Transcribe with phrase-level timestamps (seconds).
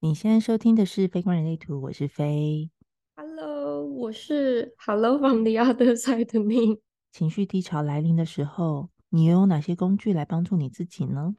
[0.00, 2.70] 你现在收听的是《非观人类图》，我是飞。
[3.16, 6.78] Hello，我是 Hello from the other side of me。
[7.10, 11.34] 情绪低潮来临的时候，你又有哪些工具来帮助你自己呢？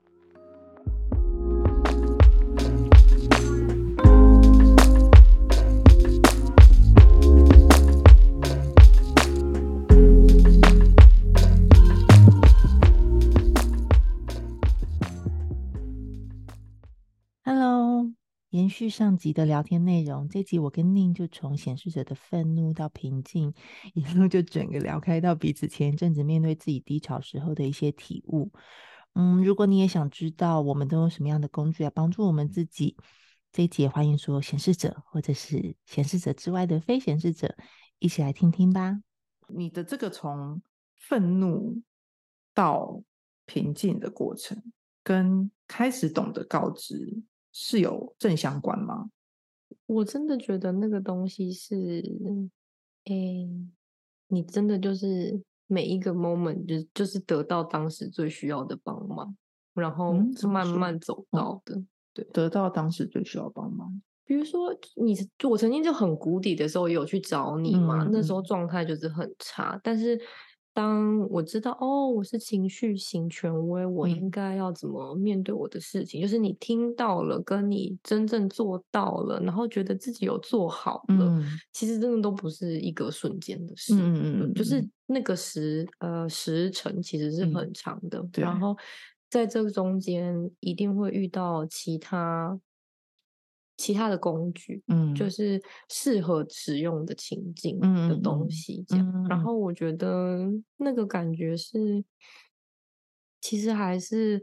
[18.80, 23.54] 续上集的聊天内容，这集我跟宁就从显示者的愤怒到平静，
[23.94, 28.50] 一路就整个聊开到彼此前一阵子面对自己低潮时候的一些体悟。
[29.16, 32.96] 嗯，如果你也想知道我们都用什么样的工具来帮助我们自己，
[33.52, 37.54] 这一集也欢迎所有显示者或者是显示者之外的非显示者
[37.98, 38.98] 一起来听听吧。
[39.50, 40.62] 你的这个从
[40.96, 41.82] 愤怒
[42.54, 43.04] 到
[43.46, 44.72] 平静的过程，
[45.04, 49.10] 跟开始懂得告知是有正相关吗？
[49.86, 52.04] 我真的觉得那个东西是，
[53.06, 53.50] 诶，
[54.28, 59.36] 你真的就是每一个 moment 就就是得到当时最需要的帮忙，
[59.74, 61.84] 然后是慢慢走嗯到的。
[62.34, 64.02] 得到当时最需要帮忙。
[64.26, 65.16] 比如说你，
[65.50, 69.80] 我曾经就很谷底的时候也有去找你嘛，嗯那时候嗯状态就是很差。
[69.84, 70.20] 但是
[70.80, 81.60] 当我知道哦，我是情绪型权威，我应嗯该要怎么面对我的事情，就是你听到了，跟你真正做到了，然后觉得自己有做好了，嗯。
[81.74, 83.94] 其实真的都不是一个瞬间的事。
[83.94, 84.92] 嗯嗯嗯，就是嗯。
[85.08, 88.42] 那个时呃时程其实是嗯很长的，对。
[88.42, 88.78] 然后
[89.30, 92.58] 在这个中间一定会遇到其他
[93.80, 99.08] 其他的工具，嗯就是适合使用的情境的东西，这样。
[99.08, 102.04] 嗯嗯嗯然后我觉得那个感觉是，
[103.40, 104.42] 其实还是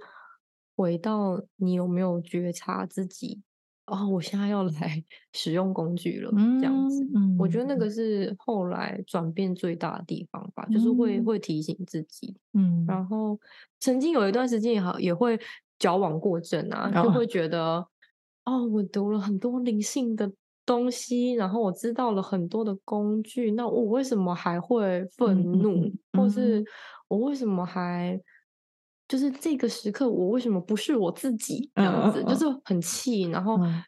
[0.75, 3.43] 回到你有没有觉察自己。
[3.87, 5.05] 哦，我现在要来
[5.35, 7.05] 使用工具了，这样子。
[7.15, 12.35] 嗯我觉得那嗯个是后来转变最大的地方吧，就是会嗯会提醒自己。
[12.55, 13.39] 嗯然后
[13.81, 15.39] 曾经有一段时间也好，也会
[15.79, 17.87] 矫枉过正啊，就哦会觉得，
[18.47, 20.33] 哦，我读了很多灵性的
[20.65, 26.67] 东西，然后我知道了很多的工具，那我为什么还会愤怒，嗯或是嗯
[27.09, 28.19] 我为什么还？
[29.09, 32.25] 就是这个时刻，我为什么不是我自己这样子？
[32.25, 33.81] 就是很气，然后嗯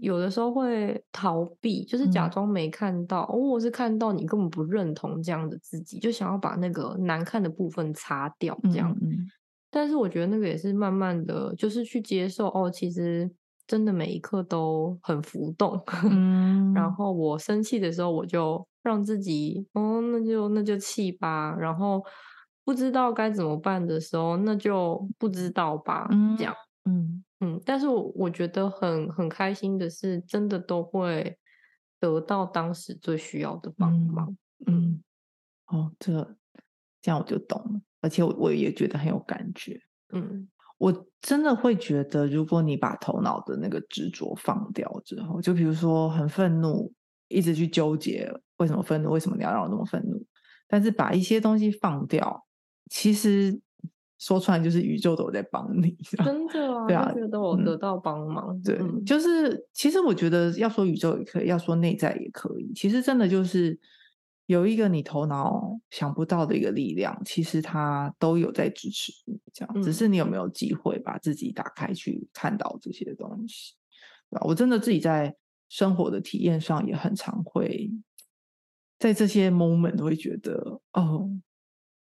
[0.00, 8.90] 有的时候会逃避，就是假嗯装没看到，哦，我是看到你根本不认同这样的自己，就想要把那个难看的部分擦掉，这样。
[9.02, 9.26] 嗯
[9.70, 13.30] 但是我觉得那个也是慢慢的，就是去接受哦，其实
[13.66, 15.82] 真的每一刻都很浮动。
[16.10, 21.54] 嗯然后我生气的时候，我就让自己哦，那就那就气吧。
[21.58, 22.02] 然后
[22.64, 26.54] 不知道该怎么办的时候，那就不知道吧，嗯这样。
[26.86, 31.36] 嗯嗯，但是我我觉得很很开心的是，真的都会
[32.00, 34.36] 得到当时最需要的帮嗯忙。
[34.66, 35.02] 嗯，
[35.66, 36.36] 哦，这
[37.00, 39.80] 这样我就懂了，而且我我也觉得很有感觉。
[40.12, 40.48] 嗯
[40.78, 46.92] 我真的会觉得，如果你把头脑的那个执着放掉之后，就比如说很愤怒，
[47.28, 50.24] 一直去纠结为什么愤怒，为什么你要让我那么愤怒，
[50.68, 52.44] 但是把一些东西放掉，
[52.90, 53.58] 其实
[54.18, 55.96] 说出来就是宇宙都有在帮你。
[56.24, 58.60] 真的啊，对啊就觉得我嗯得到帮忙。
[58.62, 62.72] 对，嗯就是其实我觉得要说宇宙也可以，要说内在也可以。
[62.74, 63.78] 其实真的就是
[64.46, 69.40] 有一个你头脑想不到的一个力量，其实它都有在支持你。
[69.52, 73.74] 这样，只嗯是你有没有机会把自己打开去看到这些东西，
[74.30, 74.46] 对吧？
[74.46, 75.34] 我真的自己在
[75.68, 77.90] 生活的体验上也很常会，
[78.98, 81.30] 在这些 moment 都会觉得，哦，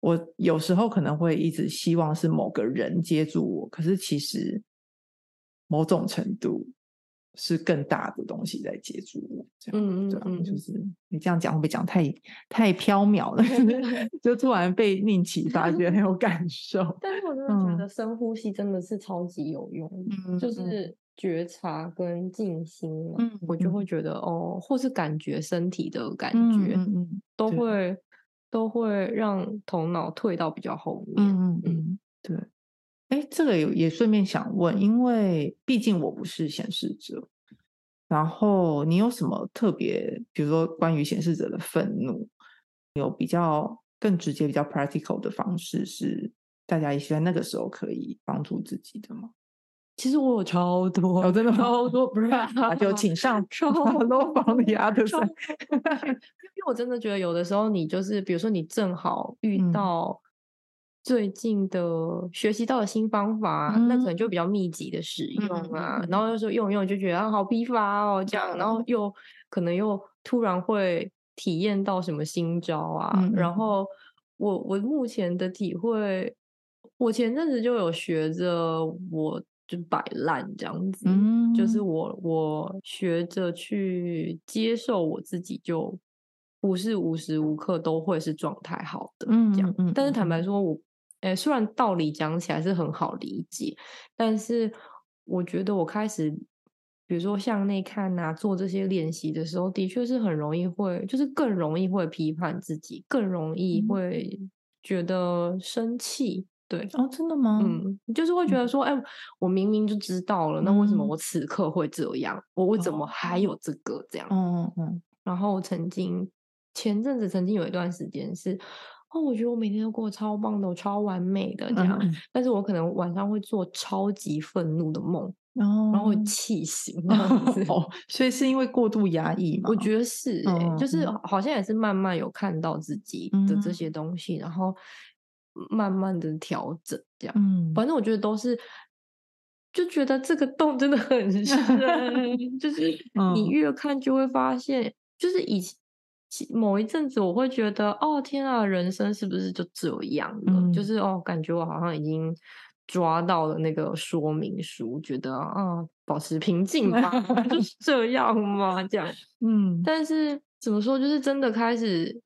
[0.01, 4.61] 我有时候可能会一直希望是某个人接住我，可是其实
[5.67, 6.67] 某种程度
[7.35, 10.73] 是更大的东西在接住我，这样，对啊，嗯嗯嗯就是
[11.09, 12.03] 你这样讲会不会讲太
[12.49, 13.43] 太缥缈了？
[14.21, 16.79] 就突然被宁启发，觉得很有感受。
[17.01, 19.89] 但是我真的觉嗯得深呼吸真的是超级有用
[20.31, 26.77] 的，就是觉察跟静心嘛，嗯我就嗯会觉得哦，或是感觉身体的感嗯觉，
[27.35, 27.97] 都会
[28.49, 31.15] 都会让头脑退到比较后面。
[31.17, 32.37] 嗯嗯嗯，对。
[33.09, 37.27] 哎，这个也也顺便想问，因为毕竟我不是显示者，
[38.07, 42.27] 然后你有什么特别，比如说关于显示者的愤怒，
[42.95, 46.31] 有比较更直接、比较 practical 的方式，是
[46.65, 49.29] 大家也希望那个时候可以帮助自己的吗？
[49.97, 51.51] 其实我有超多，哦，真的？
[51.53, 53.69] 超多， 不是，啊就请上 超
[53.99, 55.29] 楼房里阿德超森。
[55.71, 56.19] 因为
[56.67, 60.21] 我真的觉得有的时候你就是，比如说你正好遇嗯到
[61.05, 69.13] 最近的学习到的新方法啊，那可能就比较密集的使用啊，嗯然后有时候用一用就觉得啊好疲乏哦，这样，然后又
[69.47, 73.85] 可能又突然会体验到什么新招啊，然后
[74.37, 76.35] 我我目前的体会，
[76.97, 81.05] 我前阵子就有学着我就摆烂这样子，
[81.55, 81.85] 就是嗯。
[81.85, 85.95] 我我学着去接受我自己，就
[86.59, 89.69] 不是无时无刻都会是状态好的这样。
[89.77, 90.43] 嗯嗯但是坦白嗯。
[90.43, 90.75] 说我，
[91.25, 93.75] 诶，虽然道理讲起来是很好理解，
[94.15, 94.71] 但是
[95.23, 96.29] 我觉得我开始，
[97.07, 104.39] 比如说向内看啊，做这些练习的时候，的确是很容易会，就是更容易会批判自己，更容易嗯会
[104.83, 106.45] 觉得生气。
[106.67, 107.59] 对，哦，真的吗？
[107.63, 108.93] 嗯，就是会觉得说，哎、
[109.39, 112.39] 我明明就知道了，那为什么嗯我此刻会这样？
[112.53, 114.27] 我为什么还有这个这样？
[114.31, 116.29] 嗯嗯然后曾经
[116.75, 118.59] 前阵子曾经有一段时间是，
[119.15, 122.13] 哦，我觉得我每天都过得超棒的，我超完美的这样，嗯。
[122.33, 126.23] 但是我可能晚上会做超级愤怒的梦，嗯，然后会哦。
[126.25, 127.63] 气醒 这样子。
[127.69, 129.69] 哦，所以是因为过度压抑嘛？
[129.69, 131.17] 我觉得是、欸，嗯就是嗯。
[131.23, 133.73] 好像也是慢慢有看到自己的这嗯。
[133.73, 134.75] 些东西，然后
[135.69, 137.35] 慢慢的调整这样。
[137.37, 137.73] 嗯。
[137.73, 138.59] 反正我觉得都是，
[139.71, 141.57] 就觉得这个洞真的很深，
[142.59, 142.89] 就是
[143.33, 145.77] 你嗯越看就会发现，就是以前其
[146.49, 150.67] 某一阵子我会觉得，哦天啊，人生是不是就这样了？
[150.71, 150.83] 就嗯。
[150.83, 152.35] 是哦，感觉我好像已经
[152.87, 157.11] 抓到了那个说明书，觉得啊，保持平静吧，
[157.49, 159.07] 就是 这样吗，这样。
[159.41, 159.81] 嗯。
[159.83, 162.21] 但是怎么说，就是真的开始，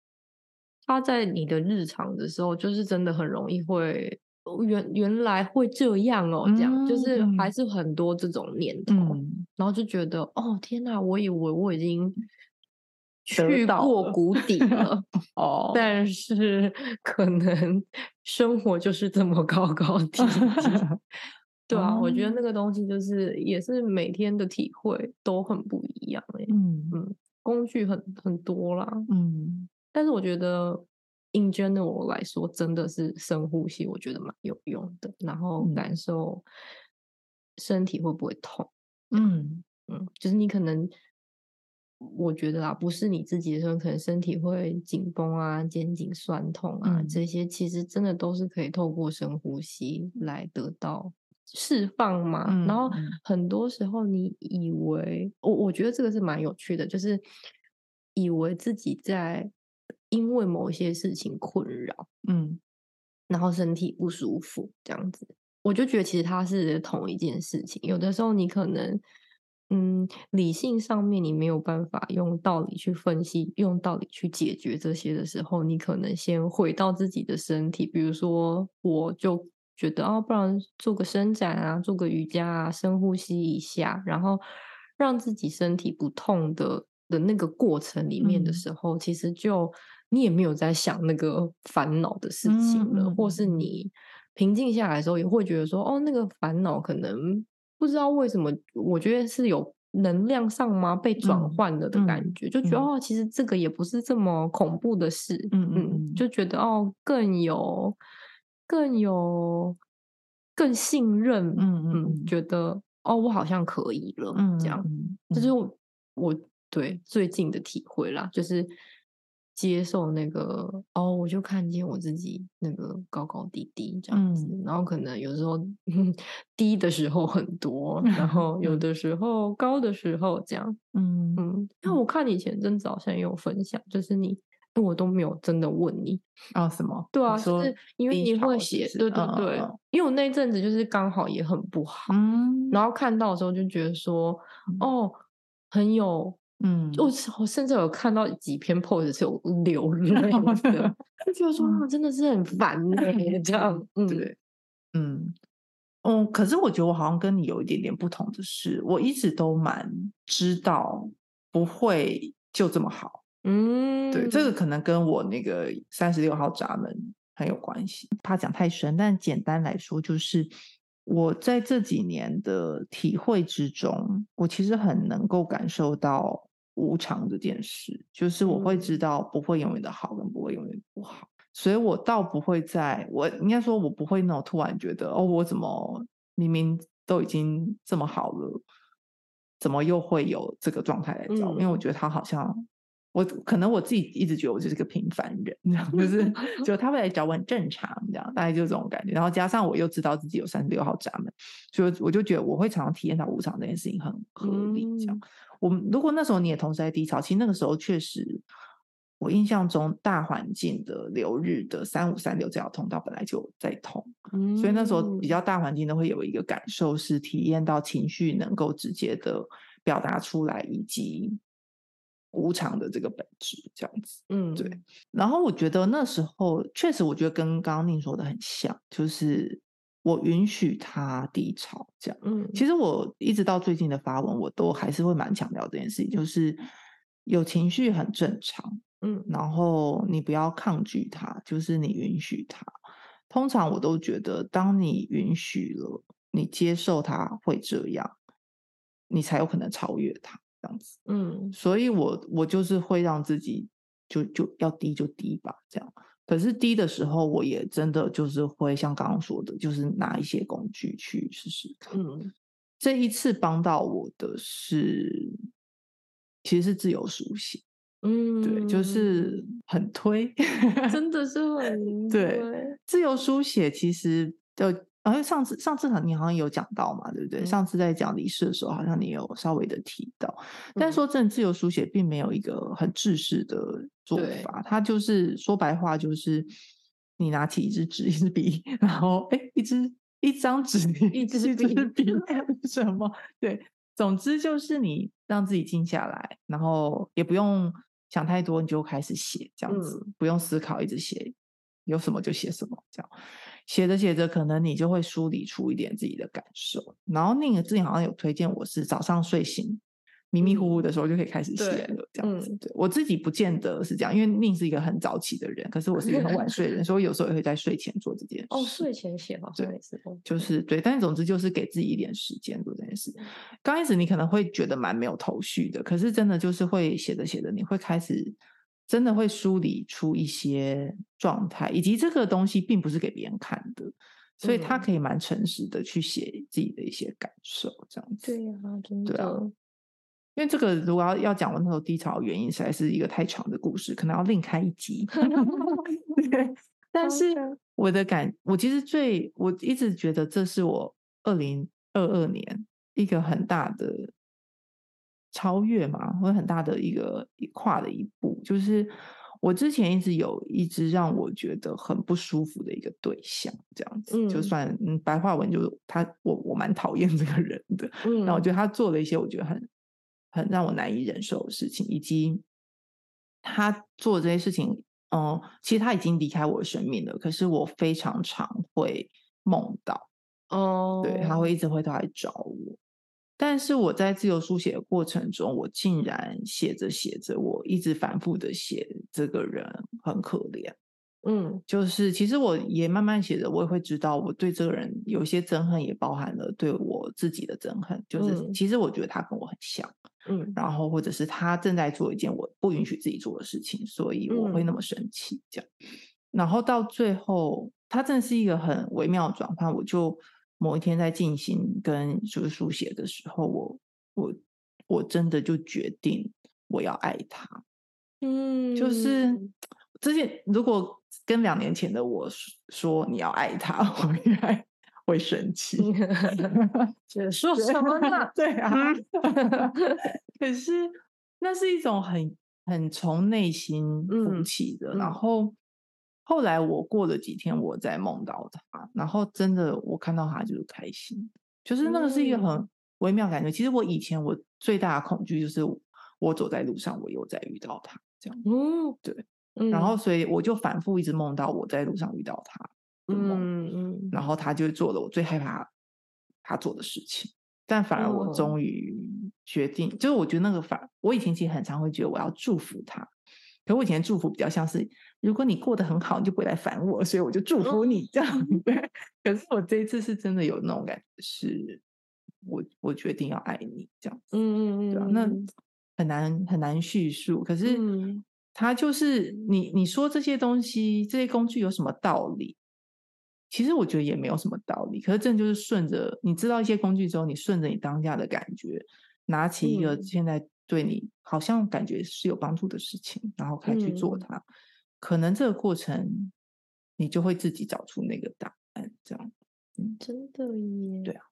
[0.86, 7.54] 他在你的日常的时候，就是真的很容易会，哦原原来会这样哦，这样就是还嗯。
[7.54, 9.46] 是很多这种念头，嗯。
[9.56, 12.22] 然后就觉得哦天呐，我以为我已经得
[13.36, 15.04] 去过谷底了，
[15.36, 16.72] 哦，但是
[17.04, 17.84] 可能
[18.24, 20.24] 生活就是这么高高低低。
[21.68, 26.90] 对啊，我觉得那哦个东西就是也是每天的体会都很不一样哎、嗯。
[26.92, 29.70] 嗯，工具很很多啦，嗯。
[29.92, 30.84] 但是我觉得
[31.34, 35.14] in general 来说，真的是深呼吸，我觉得蛮有用的。
[35.20, 35.76] 然后嗯。
[35.76, 36.44] 感受
[37.58, 38.68] 身体会不会痛，
[39.12, 39.64] 嗯。
[39.92, 40.90] 嗯，就是你可能，
[42.00, 51.12] 我觉得啊，不是你自己的时候，可能身体会紧绷啊、肩颈酸痛啊，嗯这些其实真的都是可以透过深呼吸来得到
[51.46, 52.46] 释放嘛。
[52.66, 52.90] 然后
[53.24, 57.22] 很多时候你以为，我我觉得这个是蛮有趣的，就是
[58.14, 59.52] 以为自己在
[60.10, 62.60] 因为某些事情困扰，嗯
[63.28, 65.28] 然后身体不舒服这样子，
[65.62, 67.80] 我就觉得其实它是同一件事情。
[67.84, 69.00] 有的时候你可能，
[69.70, 84.40] 嗯，理性上面你没有办法用道理去分析，用道理去解决这些的时候，你可能先回到自己的身体，比如说，我就觉得哦，不然做个伸展啊，做个瑜伽啊，深呼吸一下，然后
[84.98, 88.54] 让自己身体不痛的的那个过程里面的嗯。
[88.54, 89.72] 时候，其实就
[90.10, 93.92] 你也没有在想那个烦恼的事情了，嗯或是你
[94.34, 97.46] 平静下来的时候，也会觉得说，哦，那个烦恼可能
[97.80, 102.86] 不知道为什么，我觉得是有能量上吗被转嗯换了的感嗯觉，就觉得嗯。
[102.86, 107.96] 哦，其实这个也不是这么恐怖的事，嗯嗯嗯就觉得哦，更有
[108.68, 109.76] 更有
[110.54, 114.86] 更信任，嗯嗯嗯觉得哦，我好像可以了，嗯这样。
[115.34, 115.78] 就是我
[116.16, 116.36] 我
[116.70, 118.68] 对最近的体会啦，就是
[119.60, 124.64] 接受那个哦，我就看见我自己那个高高低低这样子，嗯。
[124.66, 125.60] 然后可能有时候
[126.56, 134.38] 低的时候很多，然后有嗯 的时候高的时候这样，嗯嗯，那我看你前阵子好像也有分享，就是你。
[134.76, 136.22] 我都没有真的问你，
[136.54, 137.06] 啊什么？
[137.12, 142.70] 对啊，说就是因为你会写对对嗯对嗯，因为我那一阵子就是刚好也很不好，嗯。
[142.72, 144.40] 然后看到的时候就觉得说，
[144.72, 145.12] 嗯哦，
[145.70, 146.92] 很有，嗯。
[146.98, 150.32] 我我甚至有看到几篇 post 是有流 泪
[150.72, 151.82] 的，就觉得说嗯。
[151.82, 152.96] 啊，真的是很烦呢、
[153.44, 154.38] 这样，嗯，对，
[154.94, 155.34] 嗯，
[156.04, 159.92] 嗯，可是我觉得我好像跟你有一点点不同的是，我一直都蛮
[160.26, 161.08] 知道
[161.52, 163.24] 不会就这么好。
[163.44, 168.08] 嗯，对，这个可能跟我那个三十六号闸门很有关系。
[168.22, 170.46] 怕讲太深，但简单来说就是，
[171.06, 176.49] 我在这几年的体会之中，我其实很能够感受到
[176.80, 186.06] 无常这件事，就是我会知嗯道不会永远的好，跟不会永远不好，所以我倒不会在，我应该说，我不会那种突然觉得，哦，我怎么
[186.36, 188.62] 明明都已经这么好了，
[189.60, 191.54] 怎么又会有这个状态来找我？
[191.54, 192.66] 因为我嗯觉得他好像。
[193.12, 196.32] 我可能我自己一直觉得我就是个平凡人，这样就是
[196.64, 199.14] 就他会来找我很正常，这样大概就这种感觉。
[199.14, 201.34] 然后加上我又知道自己有三十六号闸门，
[201.74, 204.84] 所以我就觉得我会常常体验到无常这件事情很合理。
[205.00, 205.22] 这样，嗯
[205.60, 208.42] 我们如果那时候你也同时在低潮，其实那个时候确实，
[209.18, 214.06] 我印象中大环境的流日的三五三六这条通道本来就在通，
[214.58, 219.44] 所以那时候比嗯较大环境都会有一个感受是体验到情绪能够直接的
[219.84, 221.38] 表达出来，以及
[222.32, 224.22] 无常的这个本质，这样子。
[224.30, 224.70] 嗯，对，
[225.12, 229.60] 然后我觉得那时候确实，我觉得跟刚刚宁说的很像，就是
[230.02, 232.20] 我允许他低潮这样。
[232.24, 236.58] 嗯，其实我一直到最近的发文，我都还是会蛮强调这件事情，就是
[237.26, 242.66] 有情绪很正常，嗯然后你不要抗拒它，就是你允许它。
[243.28, 248.18] 通常我都觉得，当你允许了，你接受它会这样，
[249.08, 250.98] 你才有可能超越它，这样子。
[251.06, 253.70] 嗯所以我我就是会让自己
[254.08, 255.94] 就就要低就低吧，这样。
[256.30, 262.00] 可是低的时候，我也真的就是会像刚刚说的，就是拿一些工具去试试看。
[262.00, 262.32] 嗯。
[262.78, 265.34] 这一次帮到我的是，
[266.44, 267.60] 其实是自由书写，
[268.04, 270.32] 嗯，对，就是很推，
[270.92, 271.80] 真的是很。
[272.08, 272.40] 对
[272.86, 274.32] 自由书写其实
[275.04, 277.42] 的，好像上次上次你好像有讲到嘛，对不对？
[277.42, 277.46] 嗯。
[277.46, 280.36] 上次在讲离世的时候，好像你有稍微的提到，
[280.76, 280.94] 但嗯。
[280.94, 283.58] 说真的，自由书写并没有一个很制式的
[284.06, 284.42] 做对。
[284.44, 286.46] 法，它就是说白话就是
[287.18, 289.92] 你拿起一支纸、一支笔，然后哎，一支
[290.22, 292.14] 一张纸、一支支笔笔。
[292.68, 293.12] 什么？
[293.40, 293.66] 对，
[293.96, 297.74] 总之就是你让自己静下来，然后也不用
[298.10, 300.14] 想太多，你就开始写，这样子、嗯。
[300.18, 301.34] 不用思考，一直写，
[301.86, 303.10] 有什么就写什么，这样
[303.70, 306.96] 写着写着，可能你就会梳理出一点自己的感受。
[307.06, 309.80] 然后那个之前好像有推荐我是早上睡醒。
[310.32, 312.52] 迷迷糊糊的时候就可以开始写对了，这样子。
[312.52, 318.48] 嗯对我自己不见得是这样，因为宁是一个很早起的人，可是我是一个很晚睡的人， 所以我有时候也会在睡前做这件事。
[318.52, 323.12] 哦，睡前写好像对也是就是对，但是总之就是给自己一点时间做这件事。
[323.64, 328.32] 刚开始你可能会觉得蛮没有头绪的，可是真的就是会写着写着，你会开始
[328.90, 333.86] 真的会梳理出一些状态，以及这个东西并不是给别人看的，
[334.40, 338.36] 所以他嗯可以蛮诚实的去写自己的一些感受，这样子。
[338.36, 338.54] 对呀，
[338.84, 339.42] 真对啊的，
[340.34, 345.06] 因为这个如果要要讲我那时候低潮的原因，实在是一个太长的故事，可能要另开一集。
[346.32, 346.52] 对，
[346.92, 347.36] 但是
[347.76, 352.66] 我的感，我其实最我一直觉得这是我二零二二年
[352.96, 354.12] 一个很大的
[355.32, 358.88] 超越嘛，会很大的一个一跨的一步，就是
[359.42, 364.44] 我之前一直有一直让我觉得很不舒服的一个对象，这样子，就嗯。
[364.44, 369.70] 算嗯白话文就他我我蛮讨厌这个人的，嗯，那我觉得他做了一些我觉得很
[370.32, 372.42] 很让我难以忍受的事情，以及
[373.42, 374.84] 他做的这些事情，
[375.16, 379.10] 嗯，其实他已经离开我的生命了，可是我非常常会
[379.44, 380.10] 梦到，
[380.50, 382.76] 哦，对，他会一直回头来找我。
[383.42, 389.66] 但是我在自由书写的过程中，我竟然写着写着，我一直反复的写这个人
[390.04, 390.70] 很可怜，
[391.26, 398.04] 嗯就是其实我也慢慢写着，我也会知道我对这个人有一些憎恨，也包含了对我自己的憎恨。
[398.10, 399.90] 就是嗯其实我觉得他跟我很像，
[400.28, 405.70] 嗯然后或者是他正在做一件我不允许自己做的事情，所以我会那嗯么生气这样。
[406.32, 409.74] 然后到最后，他真的是一个很微妙的转换。
[409.74, 410.16] 我就
[410.60, 413.80] 某一天在进行跟就是书写的时候，我
[414.14, 414.34] 我
[414.88, 416.32] 我真的就决定
[416.68, 417.48] 我要爱他。
[418.22, 419.36] 嗯，就是
[420.02, 424.66] 之前如果跟两年前的我说说你要爱他， 我应该
[425.06, 425.78] 会生气。
[427.08, 428.30] 这说什么呢？
[428.36, 428.94] 对啊，
[430.40, 430.72] 可是
[431.40, 432.36] 那是一种很
[432.66, 434.94] 很从内心浮嗯起的。
[434.96, 435.54] 然嗯后
[436.30, 441.28] 后来我过了几天，我再梦到他，然后真的我看到他就是开心，
[441.64, 442.70] 就是那个是一个很嗯
[443.00, 443.50] 微妙感觉。
[443.52, 445.62] 其实我以前我最大的恐惧就是
[446.20, 448.40] 我走在路上，我又再遇到他这样。
[448.46, 449.98] 嗯，对，嗯，然后。
[449.98, 452.70] 所以我就反复一直梦到我在路上遇到他
[453.08, 455.68] 嗯嗯，然后他就做了我最害怕
[456.44, 457.32] 他做的事情，
[457.66, 458.34] 但反而我哦。
[458.36, 458.96] 终于
[459.46, 463.10] 决定，就是我觉得那个反，我以前其实很常会觉得我要祝福他，
[463.70, 464.90] 可我以前祝福比较像是，
[465.22, 468.48] 如果你过得很好，你就不会来烦我，所以我就祝福你这样。
[468.66, 468.90] 对，
[469.24, 471.80] 可是我这一次是真的有那种感觉，是
[472.48, 474.36] 我我决定要爱你这样子。
[474.36, 475.30] 嗯嗯对啊，那
[475.98, 477.44] 很难很难叙述。
[477.44, 482.58] 可是嗯它就是你你说这些东西，这些工具有什么道理？
[483.52, 485.00] 其实我觉得也没有什么道理。
[485.00, 488.84] 可是真的就是顺着你知道一些工具之后，你顺着你当下的感觉，
[489.26, 494.46] 拿起一个嗯现在对你好像感觉是有帮助的事情，然后开始去做嗯它。
[495.00, 496.32] 可能这个过程，
[496.96, 498.92] 你就会自己找出那个答案。
[499.04, 499.32] 这样。
[500.00, 501.24] 真的耶，对啊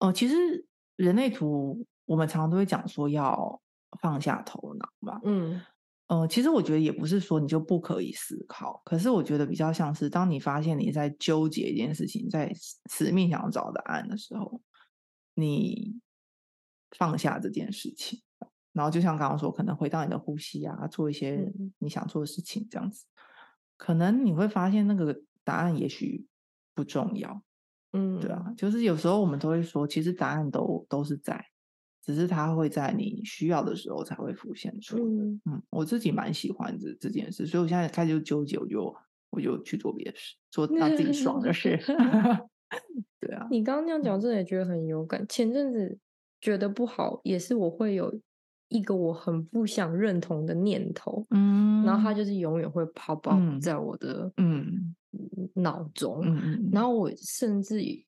[0.00, 0.66] 哦，其实
[0.96, 3.62] 人类图我们常常都会讲说要
[4.00, 5.20] 放下头脑嘛。
[5.24, 5.62] 嗯
[6.06, 14.60] 呃，其实我觉得也不是说你就不可以思考，可是我觉得比较像是当你发现你在纠结一件事情，在死死命想要找答案的时候，
[15.34, 15.98] 你
[16.96, 18.22] 放下这件事情，
[18.74, 23.06] 然后就像刚刚说，可能回到你的呼吸啊，做一些嗯你想做的事情，这样子，
[23.78, 26.26] 可能你会发现那个答案也许
[26.74, 27.42] 不重要，
[27.92, 31.42] 嗯，对啊，就是有时候我们都会说，其实答案都都是在，
[32.02, 35.04] 只是它会在你需要的时候才会浮现出来。
[35.04, 38.96] 嗯嗯，我自己蛮喜欢这这件事，所以我现在开始就纠结，我就
[39.30, 41.78] 我就去做别的事，做让自己爽的事。
[43.20, 45.24] 对啊，你刚刚那样讲，真的也觉得很有感。
[45.28, 45.96] 前阵子
[46.40, 48.20] 觉得不好，也是我会有
[48.74, 54.94] 一个我很不想认同的念头，嗯然后它就是永远会 up 嗯在我的嗯
[55.54, 56.22] 脑中，
[56.72, 58.04] 然后我甚至于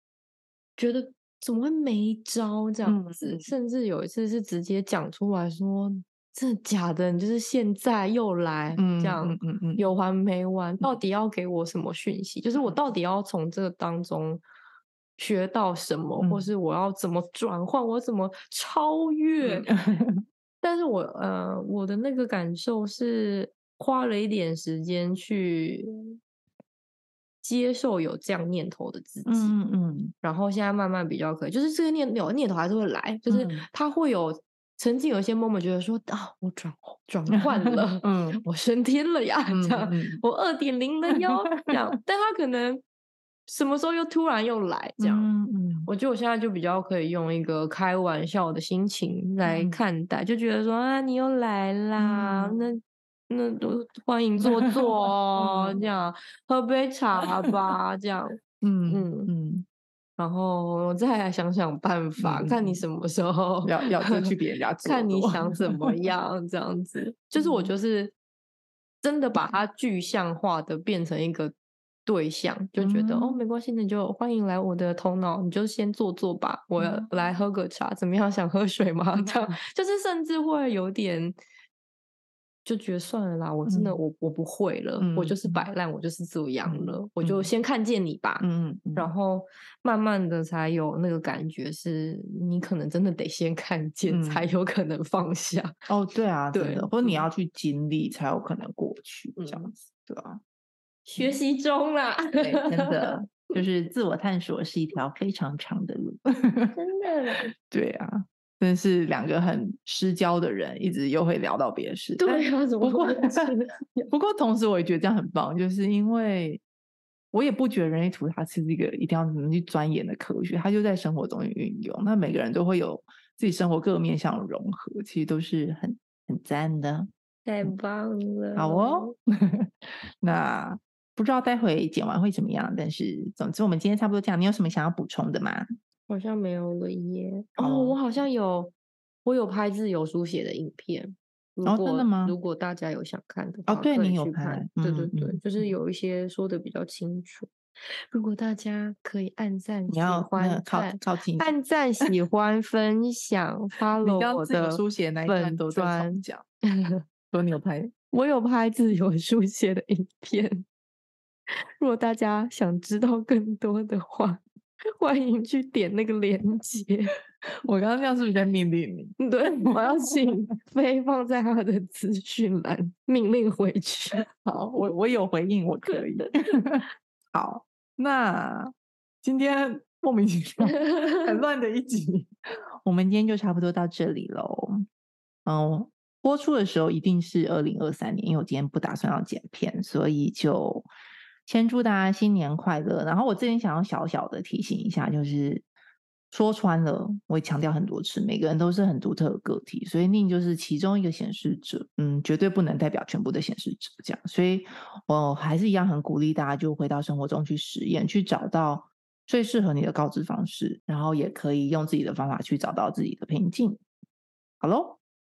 [0.76, 1.08] 觉得
[1.40, 5.92] 怎么会没招这样嗯子，嗯甚至有一次是直接讲出来说
[6.34, 7.12] ：“真的假的？
[7.12, 10.76] 你就是现在又来、嗯这样，嗯嗯嗯有完没完？
[10.78, 12.40] 到底要给我什么讯息？
[12.40, 14.36] 就是我到底要从这个当中
[15.18, 19.62] 学到什么，或嗯是我要怎么转换，我怎么超越？
[20.66, 25.86] 嗯但是我呃，我的那个感受是花了一点时间去
[27.40, 30.12] 接受有这样念头的自己，嗯嗯。
[30.20, 33.58] 然后现在慢慢比较可以，就是这个念有念头还是会来，就是嗯。
[33.72, 34.36] 他会有
[34.76, 36.74] 曾经有一些 moment 觉得说啊，我转
[37.06, 38.42] 转换了，嗯。
[38.44, 42.78] 我升天了呀，嗯这样，嗯我二点零了哟，这样，但他可能
[43.46, 45.84] 什么时候又突然又来这样，嗯嗯。
[45.86, 49.70] 我觉得我现在就比较可以用一个开玩笑的心情来嗯。
[49.70, 52.58] 看待，就觉得说啊，你又来啦，嗯。
[52.58, 52.72] 那
[53.28, 55.80] 那都欢迎坐坐哦， 嗯。
[55.80, 56.14] 这样
[56.46, 58.26] 喝杯茶吧，这样，
[58.62, 59.66] 嗯嗯嗯，
[60.16, 63.06] 然后我再来想想办法，嗯看你什么。
[63.08, 65.92] 时候要要就去别人家 坐看你想怎么。
[65.96, 67.64] 样，这样子，就是我嗯。
[67.64, 68.12] 就是
[69.02, 71.52] 真的把它具象化的变成一个
[72.06, 78.30] 对象，就觉得、哦嗯没关系，那你就欢迎来我的头脑，你就先坐坐吧，我来喝个茶，怎么样？
[78.32, 79.20] 想喝水吗？
[79.26, 81.34] 这样 就是甚至会有点。
[82.64, 89.40] 就觉得算了啦，我真的嗯我我不会了，我就是嗯摆烂，我就是这样嗯了，我就嗯先看见你吧，嗯嗯然后
[89.82, 95.62] 慢慢的才有那个感觉，是你可能真的得先看见，才嗯有可能放下。
[95.88, 100.40] 哦，对啊，真对的，或者你嗯要去经历才有可能过去，这样嗯子，对啊，
[101.06, 106.14] 学习中啦，对，真的 就是自我探索是一条非常长的路，
[106.76, 107.34] 真的啦，
[107.70, 108.24] 对啊，
[108.58, 113.14] 真是两个很失交的人，一直又会聊到别的事，但对啊，怎么不过会？
[114.10, 116.60] 不过同时我也觉得这样很棒，就是因为
[117.30, 123.00] 我也不觉得人类图它是一个一定要怎么去钻研的科学，它就在生活中运用，那每个人都会有
[123.36, 127.06] 自己生活各个面向的融合，其实都是很很赞的。
[127.44, 129.14] 太棒了，好哦，
[130.18, 130.76] 那
[131.16, 134.40] 不知道待会剪完会怎么样，但是总之我们今天差不多这样。
[134.40, 135.66] 你有什么想要补充的吗？
[136.06, 137.44] 好像没有了耶。
[137.54, 138.72] 好哦，我好像有，
[139.24, 141.16] 我有拍自由书写的影片。
[141.54, 147.48] 如哦真的吗如果大家有想看的哦话，对你有拍对对对，就是有一些说的比较清楚。
[148.10, 155.88] 如果大家可以按赞、喜你要那欢个靠赞、靠近，按赞、喜欢、分享、 你 follow 我的书写那一段粉都在吵
[156.22, 156.42] 砖。
[157.32, 160.64] 说你有拍，我有拍自由书写的影片，
[161.78, 164.38] 如果大家想知道更多的话，
[164.98, 166.84] 欢迎去点那个链接。
[167.64, 169.08] 我刚刚那样是不是在命令你？
[169.30, 174.16] 对，我要请飞放在他的资讯栏，命令回去。
[174.44, 176.16] 好，我我有回应，我可以。
[177.32, 178.72] 好，那
[179.22, 180.66] 今天莫名其妙
[181.26, 182.26] 很乱的一集，
[182.84, 184.70] 我们今天就差不多到这里喽。
[185.44, 185.88] 嗯，
[186.20, 190.84] 播出的时候一定是二零二三年，因为我今天不打算要剪片，所以就
[191.46, 193.04] 先祝大家新年快乐。
[193.04, 195.62] 然后我这边想要小小的提醒一下，就是
[196.32, 204.66] 说穿了，我也强调很多次，每个人都是很独特的个体，所以宁就是其中一个显示者，嗯，绝对不能代表全部的显示者，这样，所以
[205.06, 208.90] 我还是一样很鼓励大家，就回到生活中去实验，去找到
[209.26, 213.78] 最适合你的告知方式，然后也可以用自己的方法去找到自己的平静。
[214.58, 214.98] 好喽，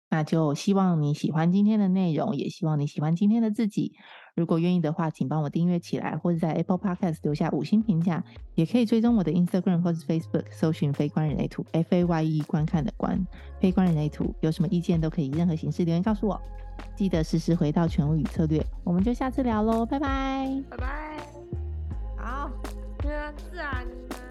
[0.09, 3.93] 那就希望你喜欢今天的内容，也希望你喜欢今天的自己。
[4.37, 8.23] 如果愿意的话，请帮我订阅起来，或者在 Apple Podcast 留下五星评价，
[8.53, 13.19] 也可以追踪我的 Instagram 或是 Facebook，搜寻“非观人类图 ”（F A Y E） 观看的观，
[13.59, 14.31] 非观人类图。
[14.41, 16.39] 有什么意见都可以任何形式留言告诉我。
[16.95, 21.17] 记得时时回到权威与策略，我们就下次聊喽，拜拜，拜拜。
[22.15, 22.51] 好，
[23.01, 23.09] 自
[23.55, 24.26] 然呢？